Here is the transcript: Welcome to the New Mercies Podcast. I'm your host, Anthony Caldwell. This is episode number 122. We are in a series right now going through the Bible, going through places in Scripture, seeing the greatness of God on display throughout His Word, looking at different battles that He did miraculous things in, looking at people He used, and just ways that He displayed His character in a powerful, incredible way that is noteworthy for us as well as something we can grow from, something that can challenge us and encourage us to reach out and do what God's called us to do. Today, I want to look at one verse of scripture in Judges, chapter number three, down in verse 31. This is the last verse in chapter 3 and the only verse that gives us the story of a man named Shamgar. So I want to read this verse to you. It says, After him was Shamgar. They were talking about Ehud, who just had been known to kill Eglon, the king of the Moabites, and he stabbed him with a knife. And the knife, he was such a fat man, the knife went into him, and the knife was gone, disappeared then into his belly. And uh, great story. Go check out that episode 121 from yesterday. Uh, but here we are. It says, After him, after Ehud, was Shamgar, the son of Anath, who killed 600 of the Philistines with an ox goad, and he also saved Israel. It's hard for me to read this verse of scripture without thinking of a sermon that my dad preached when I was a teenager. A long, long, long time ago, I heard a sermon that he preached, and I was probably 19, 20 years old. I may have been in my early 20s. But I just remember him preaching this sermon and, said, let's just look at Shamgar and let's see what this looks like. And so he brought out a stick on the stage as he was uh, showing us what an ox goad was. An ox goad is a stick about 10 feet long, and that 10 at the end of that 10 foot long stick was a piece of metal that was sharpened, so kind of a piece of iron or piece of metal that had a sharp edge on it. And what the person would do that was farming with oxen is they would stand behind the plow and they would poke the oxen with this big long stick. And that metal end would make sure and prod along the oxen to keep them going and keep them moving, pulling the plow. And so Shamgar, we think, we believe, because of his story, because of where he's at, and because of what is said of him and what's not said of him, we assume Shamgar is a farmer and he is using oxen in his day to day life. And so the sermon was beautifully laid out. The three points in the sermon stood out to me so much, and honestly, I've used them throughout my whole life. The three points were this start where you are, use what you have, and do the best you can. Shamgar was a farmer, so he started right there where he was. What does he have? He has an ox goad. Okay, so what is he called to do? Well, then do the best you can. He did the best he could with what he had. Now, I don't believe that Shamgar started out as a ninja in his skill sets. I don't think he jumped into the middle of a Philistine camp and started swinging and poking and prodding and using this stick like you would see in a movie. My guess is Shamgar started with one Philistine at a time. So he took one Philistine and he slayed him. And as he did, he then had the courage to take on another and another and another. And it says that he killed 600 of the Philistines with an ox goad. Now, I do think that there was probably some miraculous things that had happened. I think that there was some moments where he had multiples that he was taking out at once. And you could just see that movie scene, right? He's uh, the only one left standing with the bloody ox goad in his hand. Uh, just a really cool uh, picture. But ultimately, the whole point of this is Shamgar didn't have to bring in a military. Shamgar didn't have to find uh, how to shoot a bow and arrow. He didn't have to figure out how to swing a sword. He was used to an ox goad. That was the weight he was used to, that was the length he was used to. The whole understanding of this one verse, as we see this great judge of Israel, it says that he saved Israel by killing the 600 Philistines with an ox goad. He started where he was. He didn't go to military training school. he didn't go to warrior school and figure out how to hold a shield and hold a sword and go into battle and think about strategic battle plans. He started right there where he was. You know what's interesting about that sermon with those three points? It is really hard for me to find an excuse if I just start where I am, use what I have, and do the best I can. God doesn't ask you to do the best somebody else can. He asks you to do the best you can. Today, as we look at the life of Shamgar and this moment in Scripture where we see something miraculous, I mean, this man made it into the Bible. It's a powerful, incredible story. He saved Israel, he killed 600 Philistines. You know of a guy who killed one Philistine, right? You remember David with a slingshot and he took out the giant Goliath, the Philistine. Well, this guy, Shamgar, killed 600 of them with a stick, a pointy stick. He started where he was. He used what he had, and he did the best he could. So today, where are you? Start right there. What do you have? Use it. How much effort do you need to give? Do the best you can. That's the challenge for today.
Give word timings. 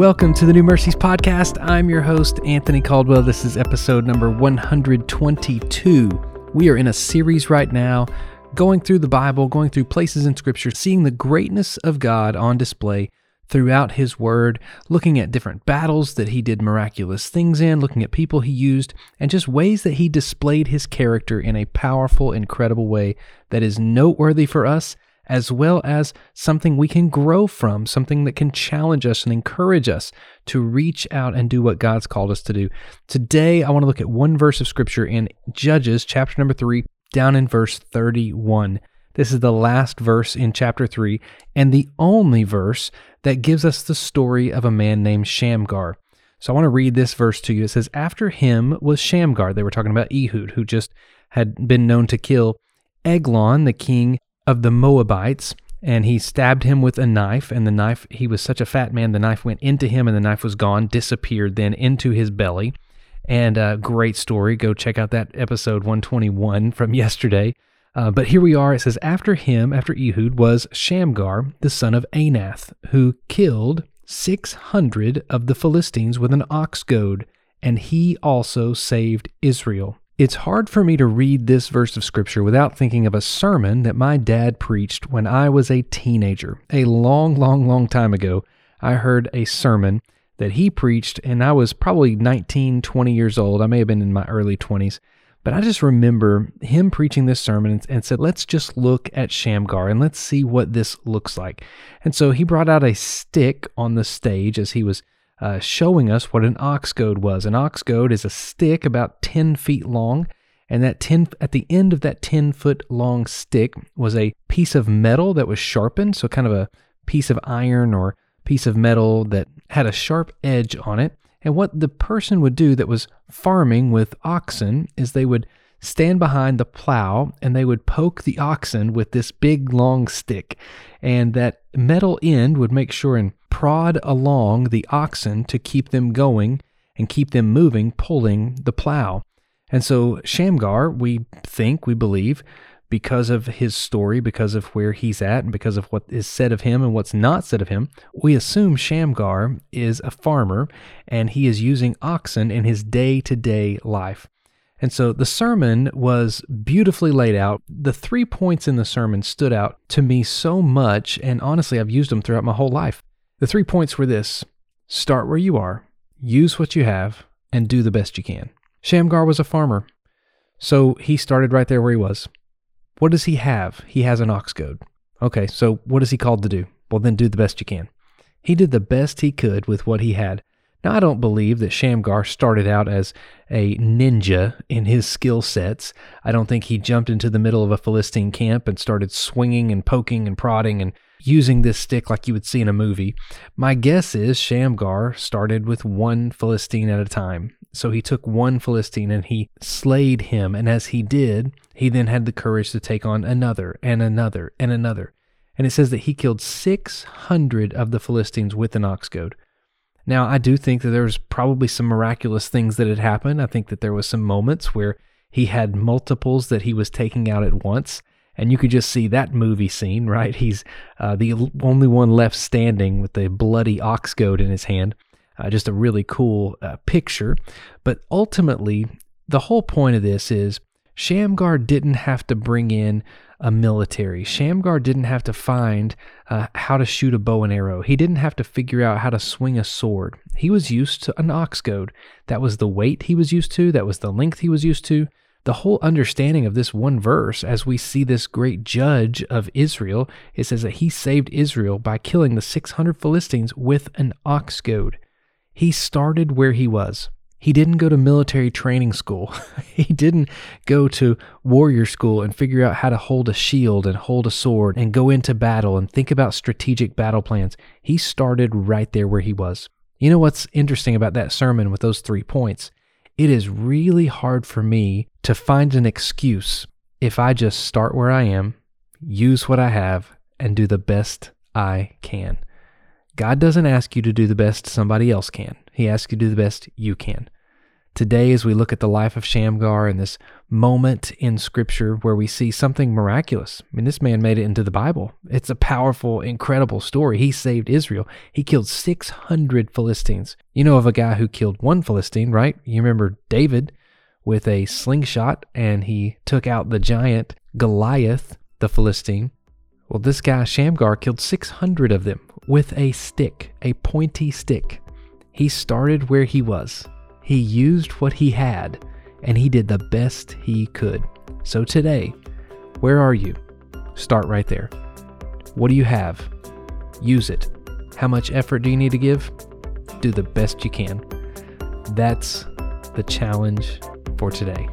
Welcome 0.00 0.32
to 0.36 0.46
the 0.46 0.54
New 0.54 0.62
Mercies 0.62 0.94
Podcast. 0.94 1.58
I'm 1.60 1.90
your 1.90 2.00
host, 2.00 2.40
Anthony 2.46 2.80
Caldwell. 2.80 3.22
This 3.22 3.44
is 3.44 3.58
episode 3.58 4.06
number 4.06 4.30
122. 4.30 6.08
We 6.54 6.70
are 6.70 6.76
in 6.78 6.86
a 6.86 6.92
series 6.94 7.50
right 7.50 7.70
now 7.70 8.06
going 8.54 8.80
through 8.80 9.00
the 9.00 9.08
Bible, 9.08 9.46
going 9.46 9.68
through 9.68 9.84
places 9.84 10.24
in 10.24 10.34
Scripture, 10.38 10.70
seeing 10.70 11.02
the 11.02 11.10
greatness 11.10 11.76
of 11.84 11.98
God 11.98 12.34
on 12.34 12.56
display 12.56 13.10
throughout 13.46 13.92
His 13.92 14.18
Word, 14.18 14.58
looking 14.88 15.18
at 15.18 15.30
different 15.30 15.66
battles 15.66 16.14
that 16.14 16.30
He 16.30 16.40
did 16.40 16.62
miraculous 16.62 17.28
things 17.28 17.60
in, 17.60 17.78
looking 17.78 18.02
at 18.02 18.10
people 18.10 18.40
He 18.40 18.52
used, 18.52 18.94
and 19.18 19.30
just 19.30 19.48
ways 19.48 19.82
that 19.82 19.94
He 19.94 20.08
displayed 20.08 20.68
His 20.68 20.86
character 20.86 21.38
in 21.38 21.56
a 21.56 21.66
powerful, 21.66 22.32
incredible 22.32 22.88
way 22.88 23.16
that 23.50 23.62
is 23.62 23.78
noteworthy 23.78 24.46
for 24.46 24.64
us 24.64 24.96
as 25.30 25.52
well 25.52 25.80
as 25.84 26.12
something 26.34 26.76
we 26.76 26.88
can 26.88 27.08
grow 27.08 27.46
from, 27.46 27.86
something 27.86 28.24
that 28.24 28.34
can 28.34 28.50
challenge 28.50 29.06
us 29.06 29.22
and 29.22 29.32
encourage 29.32 29.88
us 29.88 30.10
to 30.46 30.60
reach 30.60 31.06
out 31.12 31.36
and 31.36 31.48
do 31.48 31.62
what 31.62 31.78
God's 31.78 32.08
called 32.08 32.32
us 32.32 32.42
to 32.42 32.52
do. 32.52 32.68
Today, 33.06 33.62
I 33.62 33.70
want 33.70 33.84
to 33.84 33.86
look 33.86 34.00
at 34.00 34.10
one 34.10 34.36
verse 34.36 34.60
of 34.60 34.66
scripture 34.66 35.06
in 35.06 35.28
Judges, 35.52 36.04
chapter 36.04 36.34
number 36.36 36.52
three, 36.52 36.82
down 37.12 37.36
in 37.36 37.46
verse 37.46 37.78
31. 37.78 38.80
This 39.14 39.32
is 39.32 39.38
the 39.38 39.52
last 39.52 40.00
verse 40.00 40.34
in 40.34 40.52
chapter 40.52 40.86
3 40.86 41.20
and 41.54 41.72
the 41.72 41.88
only 41.98 42.44
verse 42.44 42.90
that 43.22 43.42
gives 43.42 43.64
us 43.64 43.82
the 43.82 43.94
story 43.94 44.52
of 44.52 44.64
a 44.64 44.70
man 44.70 45.02
named 45.02 45.28
Shamgar. 45.28 45.96
So 46.40 46.52
I 46.52 46.54
want 46.54 46.64
to 46.64 46.70
read 46.70 46.94
this 46.94 47.14
verse 47.14 47.40
to 47.42 47.52
you. 47.52 47.64
It 47.64 47.68
says, 47.68 47.90
After 47.92 48.30
him 48.30 48.78
was 48.80 48.98
Shamgar. 48.98 49.52
They 49.52 49.62
were 49.62 49.70
talking 49.70 49.90
about 49.90 50.12
Ehud, 50.12 50.52
who 50.52 50.64
just 50.64 50.92
had 51.30 51.68
been 51.68 51.86
known 51.86 52.06
to 52.06 52.18
kill 52.18 52.56
Eglon, 53.04 53.64
the 53.64 53.72
king 53.72 54.18
of 54.50 54.62
the 54.62 54.70
Moabites, 54.70 55.54
and 55.80 56.04
he 56.04 56.18
stabbed 56.18 56.64
him 56.64 56.82
with 56.82 56.98
a 56.98 57.06
knife. 57.06 57.50
And 57.52 57.66
the 57.66 57.70
knife, 57.70 58.06
he 58.10 58.26
was 58.26 58.42
such 58.42 58.60
a 58.60 58.66
fat 58.66 58.92
man, 58.92 59.12
the 59.12 59.18
knife 59.18 59.44
went 59.44 59.60
into 59.60 59.86
him, 59.86 60.08
and 60.08 60.16
the 60.16 60.20
knife 60.20 60.42
was 60.42 60.56
gone, 60.56 60.88
disappeared 60.88 61.54
then 61.56 61.72
into 61.72 62.10
his 62.10 62.30
belly. 62.30 62.74
And 63.26 63.56
uh, 63.56 63.76
great 63.76 64.16
story. 64.16 64.56
Go 64.56 64.74
check 64.74 64.98
out 64.98 65.12
that 65.12 65.30
episode 65.34 65.84
121 65.84 66.72
from 66.72 66.94
yesterday. 67.04 67.54
Uh, 67.94 68.10
but 68.10 68.28
here 68.28 68.40
we 68.40 68.54
are. 68.54 68.74
It 68.74 68.80
says, 68.80 68.98
After 69.02 69.36
him, 69.36 69.72
after 69.72 69.94
Ehud, 69.94 70.38
was 70.38 70.66
Shamgar, 70.72 71.52
the 71.60 71.70
son 71.70 71.94
of 71.94 72.04
Anath, 72.12 72.72
who 72.90 73.16
killed 73.28 73.84
600 74.06 75.24
of 75.30 75.46
the 75.46 75.54
Philistines 75.54 76.18
with 76.18 76.32
an 76.32 76.44
ox 76.50 76.82
goad, 76.82 77.24
and 77.62 77.78
he 77.78 78.16
also 78.22 78.74
saved 78.74 79.28
Israel. 79.42 79.98
It's 80.20 80.34
hard 80.34 80.68
for 80.68 80.84
me 80.84 80.98
to 80.98 81.06
read 81.06 81.46
this 81.46 81.70
verse 81.70 81.96
of 81.96 82.04
scripture 82.04 82.42
without 82.42 82.76
thinking 82.76 83.06
of 83.06 83.14
a 83.14 83.22
sermon 83.22 83.84
that 83.84 83.96
my 83.96 84.18
dad 84.18 84.58
preached 84.60 85.08
when 85.08 85.26
I 85.26 85.48
was 85.48 85.70
a 85.70 85.80
teenager. 85.80 86.60
A 86.70 86.84
long, 86.84 87.36
long, 87.36 87.66
long 87.66 87.88
time 87.88 88.12
ago, 88.12 88.44
I 88.82 88.96
heard 88.96 89.30
a 89.32 89.46
sermon 89.46 90.02
that 90.36 90.52
he 90.52 90.68
preached, 90.68 91.20
and 91.24 91.42
I 91.42 91.52
was 91.52 91.72
probably 91.72 92.16
19, 92.16 92.82
20 92.82 93.14
years 93.14 93.38
old. 93.38 93.62
I 93.62 93.66
may 93.66 93.78
have 93.78 93.86
been 93.86 94.02
in 94.02 94.12
my 94.12 94.26
early 94.26 94.58
20s. 94.58 95.00
But 95.42 95.54
I 95.54 95.62
just 95.62 95.82
remember 95.82 96.52
him 96.60 96.90
preaching 96.90 97.24
this 97.24 97.40
sermon 97.40 97.80
and, 97.88 98.04
said, 98.04 98.20
let's 98.20 98.44
just 98.44 98.76
look 98.76 99.08
at 99.14 99.32
Shamgar 99.32 99.88
and 99.88 99.98
let's 99.98 100.20
see 100.20 100.44
what 100.44 100.74
this 100.74 100.98
looks 101.06 101.38
like. 101.38 101.64
And 102.04 102.14
so 102.14 102.32
he 102.32 102.44
brought 102.44 102.68
out 102.68 102.84
a 102.84 102.92
stick 102.94 103.66
on 103.74 103.94
the 103.94 104.04
stage 104.04 104.58
as 104.58 104.72
he 104.72 104.82
was 104.82 105.02
uh, 105.40 105.58
showing 105.58 106.10
us 106.10 106.32
what 106.32 106.44
an 106.44 106.56
ox 106.60 106.92
goad 106.92 107.18
was. 107.18 107.46
An 107.46 107.54
ox 107.54 107.82
goad 107.82 108.12
is 108.12 108.24
a 108.24 108.30
stick 108.30 108.84
about 108.84 109.22
10 109.22 109.56
feet 109.56 109.86
long, 109.86 110.26
and 110.68 110.82
that 110.82 111.00
10 111.00 111.28
at 111.40 111.52
the 111.52 111.66
end 111.70 111.92
of 111.92 112.00
that 112.02 112.22
10 112.22 112.52
foot 112.52 112.84
long 112.88 113.26
stick 113.26 113.74
was 113.96 114.14
a 114.14 114.34
piece 114.48 114.74
of 114.74 114.88
metal 114.88 115.34
that 115.34 115.48
was 115.48 115.58
sharpened, 115.58 116.16
so 116.16 116.28
kind 116.28 116.46
of 116.46 116.52
a 116.52 116.68
piece 117.06 117.30
of 117.30 117.40
iron 117.44 117.94
or 117.94 118.16
piece 118.44 118.66
of 118.66 118.76
metal 118.76 119.24
that 119.24 119.48
had 119.70 119.86
a 119.86 119.92
sharp 119.92 120.32
edge 120.44 120.76
on 120.84 120.98
it. 120.98 121.16
And 121.42 121.54
what 121.54 121.78
the 121.78 121.88
person 121.88 122.40
would 122.42 122.54
do 122.54 122.74
that 122.74 122.88
was 122.88 123.08
farming 123.30 123.92
with 123.92 124.14
oxen 124.24 124.88
is 124.96 125.12
they 125.12 125.24
would 125.24 125.46
stand 125.80 126.18
behind 126.18 126.58
the 126.58 126.64
plow 126.64 127.32
and 127.40 127.54
they 127.54 127.64
would 127.64 127.86
poke 127.86 128.22
the 128.22 128.38
oxen 128.38 128.92
with 128.92 129.12
this 129.12 129.32
big 129.32 129.72
long 129.72 130.08
stick. 130.08 130.56
And 131.02 131.34
that 131.34 131.62
metal 131.74 132.18
end 132.22 132.58
would 132.58 132.72
make 132.72 132.92
sure 132.92 133.16
and 133.16 133.32
prod 133.50 133.98
along 134.02 134.64
the 134.64 134.86
oxen 134.90 135.44
to 135.44 135.58
keep 135.58 135.90
them 135.90 136.12
going 136.12 136.60
and 136.96 137.08
keep 137.08 137.30
them 137.30 137.52
moving, 137.52 137.92
pulling 137.92 138.56
the 138.62 138.72
plow. 138.72 139.22
And 139.70 139.84
so 139.84 140.20
Shamgar, 140.24 140.90
we 140.90 141.26
think, 141.44 141.86
we 141.86 141.94
believe, 141.94 142.42
because 142.90 143.30
of 143.30 143.46
his 143.46 143.74
story, 143.76 144.18
because 144.18 144.54
of 144.56 144.66
where 144.74 144.92
he's 144.92 145.22
at, 145.22 145.44
and 145.44 145.52
because 145.52 145.76
of 145.76 145.86
what 145.86 146.02
is 146.08 146.26
said 146.26 146.50
of 146.52 146.62
him 146.62 146.82
and 146.82 146.92
what's 146.92 147.14
not 147.14 147.44
said 147.44 147.62
of 147.62 147.68
him, 147.68 147.88
we 148.12 148.34
assume 148.34 148.76
Shamgar 148.76 149.56
is 149.72 150.00
a 150.04 150.10
farmer 150.10 150.68
and 151.06 151.30
he 151.30 151.46
is 151.46 151.62
using 151.62 151.96
oxen 152.02 152.50
in 152.50 152.64
his 152.64 152.82
day 152.82 153.20
to 153.20 153.36
day 153.36 153.78
life. 153.84 154.28
And 154.80 154.92
so 154.92 155.12
the 155.12 155.26
sermon 155.26 155.90
was 155.92 156.42
beautifully 156.64 157.12
laid 157.12 157.34
out. 157.34 157.62
The 157.68 157.92
three 157.92 158.24
points 158.24 158.66
in 158.66 158.76
the 158.76 158.84
sermon 158.84 159.22
stood 159.22 159.52
out 159.52 159.78
to 159.88 160.02
me 160.02 160.22
so 160.22 160.62
much, 160.62 161.18
and 161.22 161.40
honestly, 161.42 161.78
I've 161.78 161.90
used 161.90 162.10
them 162.10 162.22
throughout 162.22 162.44
my 162.44 162.54
whole 162.54 162.70
life. 162.70 163.02
The 163.40 163.46
three 163.46 163.64
points 163.64 163.98
were 163.98 164.06
this 164.06 164.44
start 164.86 165.28
where 165.28 165.38
you 165.38 165.56
are, 165.56 165.86
use 166.20 166.58
what 166.58 166.74
you 166.74 166.84
have, 166.84 167.24
and 167.52 167.68
do 167.68 167.82
the 167.82 167.90
best 167.90 168.16
you 168.16 168.24
can. 168.24 168.50
Shamgar 168.80 169.24
was 169.24 169.38
a 169.38 169.44
farmer, 169.44 169.86
so 170.58 170.94
he 170.94 171.16
started 171.16 171.52
right 171.52 171.68
there 171.68 171.82
where 171.82 171.92
he 171.92 171.96
was. 171.96 172.28
What 172.98 173.12
does 173.12 173.24
he 173.24 173.36
have? 173.36 173.80
He 173.86 174.02
has 174.02 174.20
an 174.20 174.30
ox 174.30 174.52
goad. 174.52 174.80
Okay, 175.22 175.46
so 175.46 175.76
what 175.84 176.02
is 176.02 176.10
he 176.10 176.16
called 176.16 176.42
to 176.42 176.48
do? 176.48 176.66
Well, 176.90 177.00
then 177.00 177.16
do 177.16 177.28
the 177.28 177.36
best 177.36 177.60
you 177.60 177.66
can. 177.66 177.88
He 178.42 178.54
did 178.54 178.70
the 178.70 178.80
best 178.80 179.20
he 179.20 179.32
could 179.32 179.66
with 179.66 179.86
what 179.86 180.00
he 180.00 180.14
had. 180.14 180.42
Now, 180.82 180.92
I 180.92 181.00
don't 181.00 181.20
believe 181.20 181.58
that 181.58 181.72
Shamgar 181.72 182.24
started 182.24 182.66
out 182.66 182.88
as 182.88 183.12
a 183.50 183.76
ninja 183.76 184.54
in 184.68 184.86
his 184.86 185.06
skill 185.06 185.42
sets. 185.42 185.92
I 186.24 186.32
don't 186.32 186.46
think 186.46 186.64
he 186.64 186.78
jumped 186.78 187.10
into 187.10 187.28
the 187.28 187.38
middle 187.38 187.62
of 187.62 187.70
a 187.70 187.76
Philistine 187.76 188.32
camp 188.32 188.66
and 188.66 188.78
started 188.78 189.12
swinging 189.12 189.70
and 189.70 189.84
poking 189.84 190.26
and 190.26 190.38
prodding 190.38 190.80
and 190.80 190.92
using 191.22 191.60
this 191.62 191.78
stick 191.78 192.08
like 192.08 192.26
you 192.26 192.32
would 192.32 192.46
see 192.46 192.62
in 192.62 192.68
a 192.68 192.72
movie. 192.72 193.14
My 193.56 193.74
guess 193.74 194.14
is 194.14 194.38
Shamgar 194.38 195.12
started 195.14 195.66
with 195.66 195.84
one 195.84 196.30
Philistine 196.30 196.88
at 196.88 197.00
a 197.00 197.04
time. 197.04 197.54
So 197.72 197.90
he 197.90 198.02
took 198.02 198.26
one 198.26 198.58
Philistine 198.58 199.10
and 199.10 199.24
he 199.24 199.50
slayed 199.60 200.22
him. 200.22 200.54
And 200.54 200.68
as 200.68 200.86
he 200.86 201.02
did, 201.02 201.52
he 201.74 201.88
then 201.88 202.06
had 202.06 202.24
the 202.24 202.32
courage 202.32 202.72
to 202.72 202.80
take 202.80 203.04
on 203.04 203.22
another 203.24 203.78
and 203.82 204.02
another 204.02 204.52
and 204.58 204.72
another. 204.72 205.12
And 205.58 205.66
it 205.66 205.70
says 205.70 205.90
that 205.90 205.98
he 205.98 206.14
killed 206.14 206.40
600 206.40 207.74
of 207.74 207.90
the 207.90 208.00
Philistines 208.00 208.54
with 208.54 208.74
an 208.74 208.84
ox 208.84 209.08
goad. 209.08 209.34
Now, 210.06 210.26
I 210.26 210.38
do 210.38 210.56
think 210.56 210.82
that 210.82 210.90
there 210.90 211.04
was 211.04 211.18
probably 211.18 211.68
some 211.68 211.86
miraculous 211.86 212.48
things 212.48 212.76
that 212.76 212.86
had 212.86 212.98
happened. 212.98 213.40
I 213.40 213.46
think 213.46 213.68
that 213.68 213.80
there 213.80 213.92
was 213.92 214.06
some 214.06 214.22
moments 214.22 214.74
where 214.74 214.96
he 215.30 215.46
had 215.46 215.76
multiples 215.76 216.48
that 216.48 216.62
he 216.62 216.74
was 216.74 216.90
taking 216.90 217.30
out 217.30 217.44
at 217.44 217.64
once. 217.64 218.02
And 218.36 218.50
you 218.50 218.58
could 218.58 218.70
just 218.70 218.90
see 218.90 219.06
that 219.08 219.34
movie 219.34 219.68
scene, 219.68 220.06
right? 220.06 220.34
He's 220.34 220.64
uh, 220.98 221.16
the 221.16 221.50
only 221.62 221.86
one 221.86 222.10
left 222.10 222.36
standing 222.36 223.00
with 223.00 223.12
the 223.12 223.28
bloody 223.28 223.80
ox 223.80 224.14
goad 224.14 224.40
in 224.40 224.50
his 224.50 224.64
hand. 224.64 224.94
Uh, 225.38 225.50
just 225.50 225.68
a 225.68 225.72
really 225.72 226.04
cool 226.04 226.56
uh, 226.62 226.76
picture. 226.86 227.36
But 227.84 228.00
ultimately, 228.10 228.86
the 229.28 229.40
whole 229.40 229.62
point 229.62 229.96
of 229.96 230.02
this 230.02 230.30
is 230.30 230.60
Shamgar 231.00 231.56
didn't 231.56 231.94
have 231.94 232.26
to 232.26 232.34
bring 232.34 232.70
in 232.70 233.02
a 233.40 233.50
military. 233.50 234.22
Shamgar 234.22 234.78
didn't 234.78 235.04
have 235.04 235.24
to 235.24 235.32
find 235.32 235.96
uh, 236.28 236.48
how 236.54 236.76
to 236.76 236.84
shoot 236.84 237.14
a 237.14 237.18
bow 237.18 237.42
and 237.42 237.50
arrow. 237.50 237.80
He 237.80 237.96
didn't 237.96 238.16
have 238.16 238.36
to 238.36 238.44
figure 238.44 238.82
out 238.82 238.98
how 238.98 239.08
to 239.08 239.18
swing 239.18 239.58
a 239.58 239.64
sword. 239.64 240.18
He 240.36 240.50
was 240.50 240.70
used 240.70 241.02
to 241.04 241.18
an 241.18 241.30
ox 241.30 241.62
goad. 241.62 241.90
That 242.26 242.42
was 242.42 242.58
the 242.58 242.68
weight 242.68 243.04
he 243.04 243.14
was 243.14 243.32
used 243.32 243.50
to, 243.52 243.72
that 243.72 243.86
was 243.86 244.00
the 244.00 244.12
length 244.12 244.40
he 244.40 244.50
was 244.50 244.62
used 244.62 244.84
to. 244.86 245.08
The 245.44 245.54
whole 245.64 245.78
understanding 245.80 246.44
of 246.44 246.52
this 246.52 246.74
one 246.74 247.00
verse, 247.00 247.42
as 247.42 247.64
we 247.64 247.78
see 247.78 248.04
this 248.04 248.26
great 248.26 248.62
judge 248.62 249.24
of 249.30 249.48
Israel, 249.54 250.06
it 250.34 250.44
says 250.44 250.60
that 250.60 250.80
he 250.82 250.90
saved 250.90 251.30
Israel 251.32 251.78
by 251.78 251.96
killing 251.96 252.34
the 252.34 252.42
600 252.42 252.98
Philistines 252.98 253.56
with 253.56 253.88
an 253.94 254.12
ox 254.26 254.60
goad. 254.60 254.98
He 255.54 255.72
started 255.72 256.32
where 256.32 256.52
he 256.52 256.66
was. 256.66 257.08
He 257.40 257.54
didn't 257.54 257.78
go 257.78 257.88
to 257.88 257.96
military 257.96 258.50
training 258.50 258.92
school. 258.92 259.34
he 259.74 259.94
didn't 259.94 260.28
go 260.66 260.88
to 260.88 261.16
warrior 261.42 261.86
school 261.86 262.20
and 262.20 262.36
figure 262.36 262.62
out 262.62 262.76
how 262.76 262.90
to 262.90 262.98
hold 262.98 263.30
a 263.30 263.34
shield 263.34 263.86
and 263.86 263.96
hold 263.96 264.26
a 264.26 264.30
sword 264.30 264.76
and 264.76 264.92
go 264.92 265.08
into 265.08 265.32
battle 265.34 265.78
and 265.78 265.90
think 265.90 266.10
about 266.10 266.34
strategic 266.34 266.94
battle 266.94 267.22
plans. 267.22 267.56
He 267.80 267.96
started 267.96 268.54
right 268.54 268.92
there 268.92 269.08
where 269.08 269.22
he 269.22 269.32
was. 269.32 269.70
You 269.98 270.10
know 270.10 270.18
what's 270.18 270.46
interesting 270.52 270.94
about 270.94 271.14
that 271.14 271.32
sermon 271.32 271.70
with 271.70 271.80
those 271.80 272.00
three 272.00 272.22
points? 272.22 272.70
It 273.16 273.30
is 273.30 273.48
really 273.48 274.06
hard 274.06 274.44
for 274.46 274.62
me 274.62 275.08
to 275.22 275.34
find 275.34 275.74
an 275.74 275.86
excuse 275.86 276.66
if 277.00 277.18
I 277.18 277.32
just 277.32 277.60
start 277.60 277.94
where 277.94 278.10
I 278.10 278.24
am, 278.24 278.54
use 279.00 279.48
what 279.48 279.58
I 279.58 279.70
have, 279.70 280.10
and 280.38 280.54
do 280.54 280.66
the 280.66 280.78
best 280.78 281.30
I 281.54 281.92
can. 282.02 282.38
God 283.16 283.38
doesn't 283.38 283.66
ask 283.66 283.96
you 283.96 284.02
to 284.02 284.12
do 284.12 284.26
the 284.26 284.34
best 284.34 284.66
somebody 284.66 285.10
else 285.10 285.30
can. 285.30 285.56
He 285.80 285.88
asks 285.88 286.12
you 286.12 286.18
to 286.18 286.24
do 286.26 286.28
the 286.28 286.36
best 286.36 286.68
you 286.76 286.94
can. 286.94 287.30
Today, 287.94 288.32
as 288.32 288.44
we 288.44 288.52
look 288.52 288.70
at 288.70 288.80
the 288.80 288.88
life 288.88 289.16
of 289.16 289.24
Shamgar 289.24 289.88
and 289.88 289.98
this 289.98 290.18
moment 290.50 291.10
in 291.12 291.38
Scripture 291.38 291.96
where 291.96 292.14
we 292.14 292.26
see 292.26 292.50
something 292.50 292.92
miraculous, 292.92 293.62
I 293.62 293.76
mean, 293.76 293.86
this 293.86 294.02
man 294.02 294.20
made 294.20 294.36
it 294.38 294.42
into 294.42 294.62
the 294.62 294.70
Bible. 294.70 295.14
It's 295.30 295.48
a 295.48 295.54
powerful, 295.54 296.20
incredible 296.20 296.80
story. 296.80 297.16
He 297.16 297.32
saved 297.32 297.70
Israel, 297.70 298.06
he 298.30 298.44
killed 298.44 298.68
600 298.68 299.70
Philistines. 299.70 300.36
You 300.52 300.64
know 300.64 300.76
of 300.76 300.84
a 300.84 300.92
guy 300.92 301.14
who 301.14 301.28
killed 301.28 301.62
one 301.62 301.80
Philistine, 301.80 302.30
right? 302.30 302.58
You 302.66 302.82
remember 302.82 303.16
David 303.30 303.72
with 304.22 304.46
a 304.46 304.66
slingshot 304.66 305.46
and 305.54 305.84
he 305.84 306.18
took 306.26 306.46
out 306.46 306.68
the 306.68 306.78
giant 306.78 307.36
Goliath, 307.56 308.36
the 308.58 308.68
Philistine. 308.68 309.30
Well, 309.88 310.00
this 310.00 310.20
guy, 310.20 310.44
Shamgar, 310.44 310.96
killed 310.96 311.20
600 311.20 311.90
of 311.90 312.04
them 312.04 312.20
with 312.46 312.76
a 312.76 312.92
stick, 312.92 313.54
a 313.62 313.72
pointy 313.72 314.30
stick. 314.30 314.82
He 315.40 315.48
started 315.48 316.10
where 316.10 316.24
he 316.24 316.42
was. 316.42 316.86
He 317.22 317.38
used 317.38 317.92
what 317.92 318.12
he 318.12 318.30
had, 318.30 318.84
and 319.22 319.38
he 319.38 319.48
did 319.48 319.68
the 319.68 319.78
best 319.78 320.32
he 320.32 320.66
could. 320.66 321.02
So 321.44 321.64
today, 321.64 322.12
where 322.80 322.98
are 322.98 323.14
you? 323.14 323.34
Start 323.94 324.26
right 324.26 324.46
there. 324.46 324.68
What 325.54 325.68
do 325.68 325.74
you 325.74 325.84
have? 325.84 326.20
Use 327.00 327.30
it. 327.30 327.48
How 327.96 328.06
much 328.06 328.30
effort 328.30 328.58
do 328.58 328.68
you 328.68 328.76
need 328.76 328.92
to 328.92 328.98
give? 328.98 329.30
Do 330.02 330.10
the 330.10 330.24
best 330.24 330.62
you 330.62 330.70
can. 330.70 331.02
That's 331.94 332.44
the 332.94 333.04
challenge 333.08 333.80
for 334.18 334.30
today. 334.30 334.68